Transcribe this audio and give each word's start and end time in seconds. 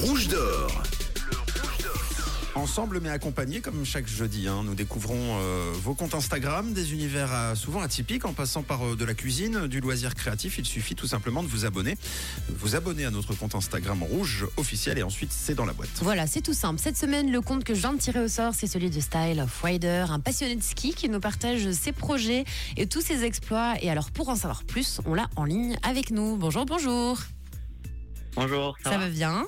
rouge 0.00 0.28
d'or. 0.28 0.82
Ensemble 2.54 3.00
mais 3.00 3.08
accompagnés, 3.08 3.60
comme 3.60 3.84
chaque 3.84 4.06
jeudi, 4.06 4.46
hein, 4.46 4.62
nous 4.64 4.74
découvrons 4.74 5.38
euh, 5.40 5.72
vos 5.74 5.94
comptes 5.94 6.14
Instagram, 6.14 6.72
des 6.72 6.92
univers 6.92 7.30
euh, 7.32 7.54
souvent 7.54 7.80
atypiques, 7.80 8.24
en 8.24 8.32
passant 8.32 8.62
par 8.62 8.86
euh, 8.86 8.96
de 8.96 9.04
la 9.04 9.14
cuisine, 9.14 9.66
du 9.66 9.80
loisir 9.80 10.14
créatif. 10.14 10.58
Il 10.58 10.64
suffit 10.64 10.94
tout 10.94 11.06
simplement 11.06 11.42
de 11.42 11.48
vous 11.48 11.64
abonner, 11.64 11.94
de 12.48 12.54
vous 12.54 12.74
abonner 12.74 13.04
à 13.04 13.10
notre 13.10 13.34
compte 13.34 13.54
Instagram 13.54 14.02
rouge 14.02 14.46
officiel 14.56 14.98
et 14.98 15.02
ensuite 15.02 15.30
c'est 15.32 15.54
dans 15.54 15.64
la 15.64 15.72
boîte. 15.72 15.90
Voilà, 16.02 16.26
c'est 16.26 16.42
tout 16.42 16.54
simple. 16.54 16.80
Cette 16.80 16.96
semaine, 16.96 17.30
le 17.30 17.40
compte 17.40 17.64
que 17.64 17.74
je 17.74 17.80
viens 17.80 17.94
de 17.94 17.98
tirer 17.98 18.20
au 18.20 18.28
sort, 18.28 18.54
c'est 18.54 18.66
celui 18.66 18.90
de 18.90 19.00
Style 19.00 19.40
of 19.40 19.62
Rider, 19.62 20.06
un 20.08 20.20
passionné 20.20 20.56
de 20.56 20.62
ski 20.62 20.94
qui 20.94 21.08
nous 21.08 21.20
partage 21.20 21.70
ses 21.72 21.92
projets 21.92 22.44
et 22.76 22.86
tous 22.86 23.00
ses 23.00 23.24
exploits. 23.24 23.74
Et 23.82 23.90
alors, 23.90 24.10
pour 24.10 24.28
en 24.28 24.36
savoir 24.36 24.64
plus, 24.64 25.00
on 25.04 25.14
l'a 25.14 25.28
en 25.36 25.44
ligne 25.44 25.76
avec 25.82 26.10
nous. 26.10 26.36
Bonjour, 26.36 26.64
bonjour. 26.64 27.18
Bonjour, 28.34 28.76
ça, 28.82 28.92
Ça 28.92 28.98
va 28.98 29.08
bien? 29.08 29.46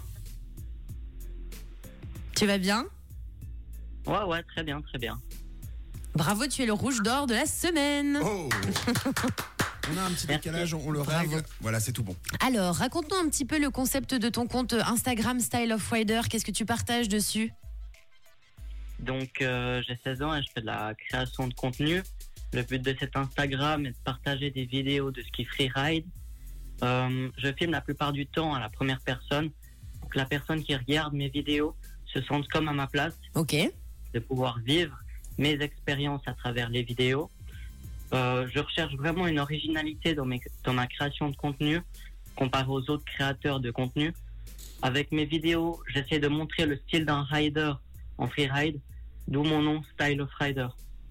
Tu 2.37 2.47
vas 2.47 2.59
bien 2.59 2.87
Ouais, 4.07 4.23
ouais, 4.25 4.43
très 4.43 4.63
bien, 4.63 4.81
très 4.83 4.99
bien. 4.99 5.19
Bravo, 6.15 6.47
tu 6.47 6.63
es 6.63 6.67
le 6.67 6.73
rouge 6.73 7.03
d'or 7.03 7.27
de 7.27 7.35
la 7.35 7.47
semaine. 7.47 8.19
Oh 8.23 8.49
On 9.93 9.99
a 9.99 10.03
un 10.03 10.11
petit 10.13 10.27
décalage, 10.27 10.73
on 10.73 10.91
le 10.91 11.03
Bravo. 11.03 11.19
règle. 11.19 11.43
Voilà, 11.61 11.79
c'est 11.79 11.93
tout 11.93 12.03
bon. 12.03 12.17
Alors, 12.41 12.75
raconte-nous 12.77 13.17
un 13.17 13.29
petit 13.29 13.45
peu 13.45 13.59
le 13.59 13.71
concept 13.71 14.15
de 14.15 14.29
ton 14.31 14.47
compte 14.47 14.73
Instagram 14.73 15.41
Style 15.41 15.73
of 15.73 15.91
Rider. 15.91 16.23
Qu'est-ce 16.29 16.45
que 16.45 16.51
tu 16.53 16.65
partages 16.65 17.09
dessus 17.09 17.53
Donc, 19.01 19.43
euh, 19.43 19.83
j'ai 19.87 19.99
16 20.03 20.23
ans 20.23 20.35
et 20.35 20.43
je 20.43 20.49
fais 20.55 20.63
de 20.63 20.67
la 20.67 20.95
création 20.95 21.49
de 21.49 21.55
contenu. 21.55 22.03
Le 22.55 22.63
but 22.63 22.81
de 22.81 22.97
cet 22.99 23.15
Instagram 23.17 23.85
est 23.85 23.91
de 23.91 23.97
partager 24.05 24.51
des 24.51 24.65
vidéos 24.65 25.11
de 25.11 25.21
ski 25.23 25.45
freeride. 25.45 26.07
Euh, 26.83 27.29
je 27.37 27.53
filme 27.59 27.73
la 27.73 27.81
plupart 27.83 28.13
du 28.13 28.27
temps 28.27 28.55
à 28.55 28.61
la 28.61 28.71
première 28.71 29.01
personne 29.01 29.51
que 30.11 30.19
la 30.19 30.25
personne 30.25 30.63
qui 30.63 30.75
regarde 30.75 31.13
mes 31.13 31.29
vidéos 31.29 31.77
se 32.15 32.23
sente 32.23 32.47
comme 32.49 32.69
à 32.69 32.73
ma 32.73 32.87
place, 32.87 33.15
Ok. 33.35 33.55
de 34.15 34.19
pouvoir 34.21 34.59
vivre 34.61 34.97
mes 35.39 35.53
expériences 35.61 36.23
à 36.27 36.33
travers 36.35 36.71
les 36.71 36.83
vidéos. 36.83 37.31
Euh, 38.13 38.47
je 38.55 38.61
recherche 38.61 38.95
vraiment 38.95 39.27
une 39.27 39.41
originalité 39.41 40.15
dans, 40.15 40.25
mes, 40.25 40.41
dans 40.63 40.73
ma 40.73 40.87
création 40.87 41.29
de 41.31 41.37
contenu 41.37 41.81
comparé 42.37 42.67
aux 42.69 42.89
autres 42.91 43.05
créateurs 43.05 43.61
de 43.61 43.71
contenu. 43.71 44.13
Avec 44.83 45.11
mes 45.13 45.25
vidéos, 45.25 45.81
j'essaie 45.93 46.19
de 46.21 46.29
montrer 46.29 46.67
le 46.67 46.77
style 46.77 47.05
d'un 47.07 47.23
rider 47.25 47.73
en 48.19 48.29
freeride, 48.29 48.79
d'où 49.27 49.43
mon 49.43 49.63
nom 49.63 49.83
Style 49.95 50.21
of 50.21 50.31
Rider. 50.39 50.69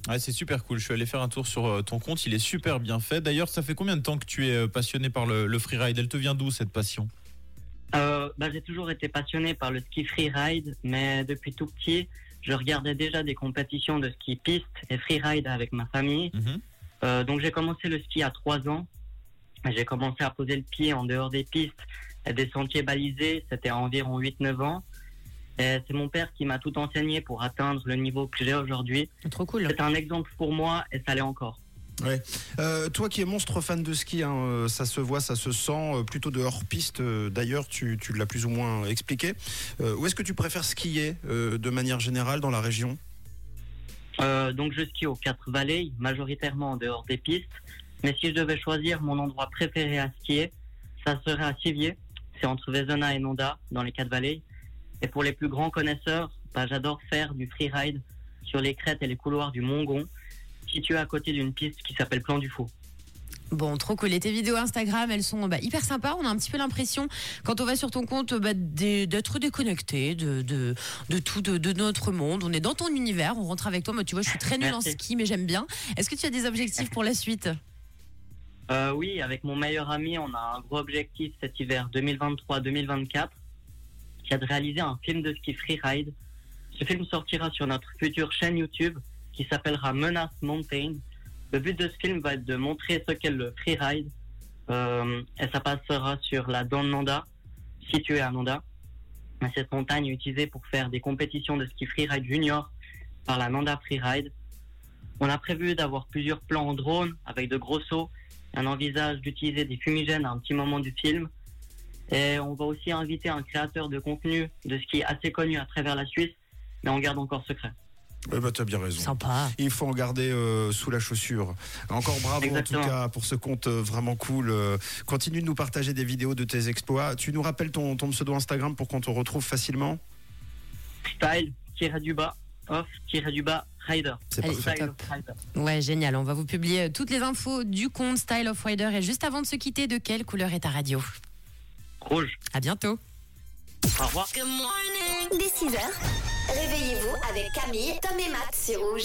Ouais, 0.08 0.20
c'est 0.20 0.32
super 0.34 0.64
cool. 0.66 0.80
Je 0.80 0.86
suis 0.86 0.94
allé 0.94 1.06
faire 1.06 1.22
un 1.22 1.30
tour 1.30 1.48
sur 1.48 1.66
euh, 1.66 1.82
ton 1.82 1.98
compte. 2.00 2.26
Il 2.26 2.34
est 2.34 2.40
super 2.40 2.80
bien 2.80 3.00
fait. 3.00 3.22
D'ailleurs, 3.22 3.48
ça 3.48 3.62
fait 3.62 3.74
combien 3.74 3.96
de 3.98 4.02
temps 4.02 4.18
que 4.18 4.26
tu 4.26 4.48
es 4.48 4.52
euh, 4.52 4.68
passionné 4.68 5.10
par 5.10 5.26
le, 5.26 5.48
le 5.48 5.60
freeride? 5.60 5.98
Elle 5.98 6.10
te 6.10 6.18
vient 6.18 6.36
d'où 6.36 6.52
cette 6.52 6.72
passion? 6.72 7.08
Euh, 7.08 7.23
bah, 8.38 8.52
j'ai 8.52 8.62
toujours 8.62 8.90
été 8.92 9.08
passionné 9.08 9.54
par 9.54 9.72
le 9.72 9.80
ski 9.80 10.06
freeride, 10.06 10.76
mais 10.84 11.24
depuis 11.24 11.54
tout 11.54 11.68
petit, 11.68 12.08
je 12.42 12.54
regardais 12.54 12.96
déjà 12.96 13.24
des 13.24 13.36
compétitions 13.36 14.00
de 14.00 14.10
ski 14.10 14.36
piste 14.36 14.66
et 14.90 14.98
freeride 14.98 15.48
avec 15.48 15.72
ma 15.72 15.86
famille. 15.88 16.32
Mhm. 16.34 16.62
Euh, 17.04 17.24
donc 17.24 17.42
j'ai 17.42 17.52
commencé 17.52 17.88
le 17.88 18.00
ski 18.02 18.24
à 18.24 18.30
3 18.30 18.68
ans. 18.68 18.86
J'ai 19.66 19.86
commencé 19.86 20.24
à 20.24 20.30
poser 20.30 20.58
le 20.58 20.64
pied 20.64 20.94
en 20.94 21.06
dehors 21.06 21.30
des 21.30 21.46
pistes 21.46 21.74
et 22.26 22.34
des 22.34 22.50
sentiers 22.50 22.84
balisés. 22.84 23.46
C'était 23.50 23.70
à 23.70 23.78
environ 23.78 24.20
8-9 24.20 24.62
ans. 24.62 24.84
Et 25.60 25.78
c'est 25.88 25.94
mon 25.94 26.10
père 26.10 26.34
qui 26.34 26.46
m'a 26.46 26.60
tout 26.60 26.78
enseigné 26.78 27.22
pour 27.22 27.44
atteindre 27.44 27.82
le 27.86 27.96
niveau 27.96 28.28
que 28.28 28.44
j'ai 28.44 28.56
aujourd'hui. 28.56 29.10
Trop 29.30 29.46
cool. 29.46 29.68
C'est 29.70 29.82
un 29.82 29.94
exemple 29.94 30.32
pour 30.38 30.52
moi 30.52 30.84
et 30.92 31.02
ça 31.06 31.14
l'est 31.16 31.22
encore. 31.22 31.60
Euh, 32.60 32.90
toi 32.90 33.10
qui 33.10 33.22
es 33.22 33.26
monstre 33.26 33.62
fan 33.62 33.84
de 33.84 33.94
ski, 33.94 34.24
hein, 34.24 34.34
euh, 34.34 34.68
ça 34.68 34.86
se 34.86 35.00
voit, 35.02 35.20
ça 35.20 35.36
se 35.36 35.52
sent, 35.52 35.72
euh, 35.72 36.04
plutôt 36.04 36.32
de 36.32 36.42
hors-piste. 36.42 37.02
D'ailleurs, 37.02 37.68
tu, 37.68 37.98
l'as 38.16 38.26
plus 38.26 38.46
ou 38.46 38.50
moins 38.50 38.86
expliqué. 38.86 39.34
Où 39.80 40.06
est-ce 40.06 40.16
que 40.16 40.24
tu 40.24 40.34
préfères 40.34 40.64
skier 40.64 41.16
de 41.24 41.70
manière 41.70 42.00
générale 42.00 42.40
dans 42.40 42.50
la 42.50 42.62
région? 42.62 42.98
Donc 44.20 44.74
je 44.74 44.86
skie 44.86 45.08
aux 45.08 45.16
quatre 45.16 45.50
vallées, 45.50 45.92
majoritairement 46.00 46.72
en 46.72 46.78
dehors 46.78 47.04
des 47.08 47.18
pistes. 47.18 47.50
Mais 48.04 48.16
si 48.20 48.28
je 48.28 48.34
devais 48.34 48.60
choisir 48.60 49.02
mon 49.02 49.18
endroit 49.18 49.50
préféré 49.50 49.98
à 49.98 50.12
skier, 50.22 50.52
ça 51.06 51.20
serait 51.26 51.44
à 51.44 51.56
Sivier. 51.56 51.98
C'est 52.40 52.48
entre 52.48 52.72
Vezona 52.72 53.16
et 53.16 53.20
Nonda, 53.20 53.58
dans 53.72 53.84
les 53.84 53.92
quatre 53.92 54.10
vallées. 54.10 54.42
Et 55.02 55.08
pour 55.08 55.24
les 55.24 55.34
plus 55.34 55.50
grands 55.50 55.70
connaisseurs, 55.70 56.32
bah, 56.54 56.68
j'adore 56.68 57.00
faire 57.10 57.34
du 57.34 57.48
freeride 57.48 58.02
sur 58.44 58.60
les 58.60 58.76
crêtes 58.76 59.02
et 59.02 59.08
les 59.08 59.16
couloirs 59.16 59.52
du 59.52 59.62
Mongon, 59.62 60.06
situé 60.74 60.98
à 60.98 61.06
côté 61.06 61.32
d'une 61.32 61.54
piste 61.54 61.82
qui 61.84 61.94
s'appelle 61.94 62.22
Plan 62.22 62.40
du 62.40 62.50
Fou. 62.50 62.68
Bon, 63.52 63.78
trop 63.78 63.96
cool. 63.96 64.14
Et 64.14 64.20
tes 64.20 64.32
vidéos 64.32 64.56
Instagram, 64.56 65.12
elles 65.12 65.24
sont 65.24 65.48
bah, 65.48 65.60
hyper 65.62 65.82
sympas. 65.82 66.16
On 66.20 66.26
a 66.26 66.30
un 66.30 66.36
petit 66.38 66.50
peu 66.50 66.58
l'impression, 66.58 67.08
quand 67.44 67.62
on 67.62 67.66
va 67.66 67.76
sur 67.76 67.92
ton 67.92 68.06
compte, 68.06 68.34
bah, 68.34 68.54
d'être 68.56 69.38
déconnecté 69.38 70.16
de, 70.16 70.42
de, 70.42 70.74
de 71.10 71.20
tout, 71.20 71.42
de, 71.42 71.58
de 71.58 71.74
notre 71.74 72.12
monde. 72.12 72.44
On 72.44 72.52
est 72.52 72.60
dans 72.60 72.74
ton 72.74 72.88
univers, 72.88 73.38
on 73.38 73.44
rentre 73.44 73.68
avec 73.68 73.84
toi. 73.84 73.94
Moi, 73.94 74.04
tu 74.04 74.16
vois, 74.16 74.24
je 74.24 74.30
suis 74.30 74.40
très 74.40 74.58
nulle 74.58 74.74
en 74.74 74.82
ski, 74.82 75.16
mais 75.16 75.26
j'aime 75.26 75.46
bien. 75.46 75.68
Est-ce 75.98 76.10
que 76.10 76.16
tu 76.16 76.26
as 76.26 76.32
des 76.32 76.46
objectifs 76.46 76.90
pour 76.90 77.04
la 77.04 77.14
suite? 77.14 77.50
Euh, 78.72 78.92
oui, 78.92 79.22
avec 79.22 79.44
mon 79.44 79.56
meilleur 79.56 79.92
ami, 79.92 80.18
on 80.18 80.34
a 80.34 80.56
un 80.58 80.62
gros 80.62 80.80
objectif 80.80 81.34
cet 81.40 81.60
hiver 81.60 81.90
2023-2024, 81.94 83.28
qui 84.24 84.34
est 84.34 84.38
de 84.38 84.46
réaliser 84.46 84.82
un 84.82 84.98
film 85.04 85.22
de 85.22 85.34
ski 85.36 85.54
freeride. 85.54 86.12
Ce 86.72 86.86
film 86.86 87.06
sortira 87.06 87.52
sur 87.52 87.68
notre 87.68 87.88
future 88.00 88.32
chaîne 88.32 88.58
YouTube, 88.58 88.98
qui 89.34 89.46
s'appellera 89.50 89.94
Menace 89.94 90.42
Mountain. 90.42 90.94
Le 91.52 91.60
but 91.60 91.78
de 91.78 91.88
ce 91.88 91.96
film 91.98 92.22
va 92.22 92.36
être 92.36 92.46
de 92.46 92.56
montrer 92.56 93.04
ce 93.08 93.14
qu'est 93.14 93.30
le 93.30 93.54
freeride, 93.62 94.10
euh, 94.70 95.22
et 95.40 95.48
ça 95.54 95.60
passera 95.60 96.18
sur 96.22 96.50
la 96.50 96.64
Don 96.64 96.84
Nanda, 96.84 97.26
située 97.92 98.22
à 98.22 98.32
Nanda. 98.32 98.64
Et 99.42 99.48
Cette 99.56 99.72
montagne 99.72 100.08
est 100.08 100.14
utilisée 100.14 100.48
pour 100.48 100.66
faire 100.68 100.90
des 100.90 101.00
compétitions 101.00 101.58
de 101.58 101.66
ski 101.66 101.86
freeride 101.86 102.24
junior 102.24 102.72
par 103.26 103.38
la 103.38 103.50
Nanda 103.50 103.80
Freeride. 103.86 104.32
On 105.20 105.30
a 105.30 105.38
prévu 105.38 105.76
d'avoir 105.76 106.08
plusieurs 106.08 106.42
plans 106.42 106.68
en 106.68 106.74
drone 106.74 107.16
avec 107.26 107.50
de 107.50 107.58
gros 107.58 107.80
sauts 107.82 108.10
on 108.56 108.66
envisage 108.66 109.20
d'utiliser 109.20 109.66
des 109.66 109.78
fumigènes 109.78 110.26
à 110.26 110.32
un 110.32 110.40
petit 110.40 110.54
moment 110.54 110.80
du 110.80 110.94
film. 111.00 111.30
Et 112.12 112.38
on 112.40 112.54
va 112.54 112.66
aussi 112.66 112.92
inviter 112.92 113.30
un 113.30 113.42
créateur 113.42 113.90
de 113.90 113.98
contenu 114.00 114.50
de 114.66 114.78
ski 114.78 115.04
assez 115.04 115.32
connu 115.32 115.58
à 115.58 115.66
travers 115.66 115.96
la 115.96 116.06
Suisse, 116.06 116.34
mais 116.84 116.92
on 116.92 117.00
garde 117.00 117.18
encore 117.18 117.44
secret. 117.46 117.72
Eh 118.32 118.40
ben, 118.40 118.52
T'as 118.52 118.64
bien 118.64 118.80
raison. 118.80 119.02
Sympa. 119.02 119.50
Il 119.58 119.70
faut 119.70 119.88
en 119.88 119.92
garder 119.92 120.32
euh, 120.32 120.72
sous 120.72 120.90
la 120.90 121.00
chaussure. 121.00 121.56
Encore 121.90 122.20
bravo 122.22 122.46
Exactement. 122.46 122.80
en 122.80 122.84
tout 122.84 122.90
cas 122.90 123.10
pour 123.10 123.26
ce 123.26 123.36
compte 123.36 123.68
euh, 123.68 123.82
vraiment 123.82 124.16
cool. 124.16 124.50
Euh, 124.50 124.78
continue 125.06 125.42
de 125.42 125.46
nous 125.46 125.56
partager 125.56 125.94
des 125.94 126.06
vidéos 126.06 126.36
de 126.36 126.44
tes 126.44 126.70
exploits. 126.70 127.16
Tu 127.16 127.34
nous 127.34 127.42
rappelles 127.42 127.72
ton, 127.72 127.96
ton 127.98 128.10
pseudo 128.10 128.34
Instagram 128.34 128.76
pour 128.76 128.88
qu'on 128.88 129.02
te 129.02 129.10
retrouve 129.10 129.44
facilement? 129.44 129.98
Style, 131.18 131.52
tiré 131.78 132.00
du 132.00 132.14
bas, 132.14 132.36
off, 132.70 132.88
tiré 133.10 133.32
du 133.32 133.44
bas, 133.44 133.66
rider. 133.88 134.14
C'est 134.30 134.44
Allez, 134.46 134.54
parfait. 134.56 134.72
Style 134.76 134.86
top. 134.88 135.02
of 135.02 135.10
rider. 135.10 135.62
Ouais, 135.62 135.82
génial. 135.82 136.16
On 136.16 136.24
va 136.24 136.34
vous 136.34 136.46
publier 136.46 136.92
toutes 136.92 137.10
les 137.10 137.22
infos 137.22 137.64
du 137.66 137.90
compte 137.90 138.18
Style 138.18 138.48
of 138.48 138.64
Rider. 138.64 138.90
Et 138.94 139.02
juste 139.02 139.24
avant 139.26 139.42
de 139.42 139.46
se 139.48 139.58
quitter, 139.58 139.88
de 139.88 139.98
quelle 139.98 140.24
couleur 140.24 140.54
est 140.54 140.62
ta 140.62 140.70
radio? 140.70 141.02
Rouge. 142.00 142.38
À 142.54 142.60
bientôt. 142.62 142.98
Au 144.00 144.06
revoir. 144.06 144.28
Dès 144.34 145.48
6h, 145.48 145.78
réveillez-vous 146.48 147.16
avec 147.30 147.52
Camille, 147.54 148.00
Tom 148.02 148.20
et 148.20 148.30
Matt 148.30 148.54
sur 148.54 148.80
Rouge. 148.82 149.02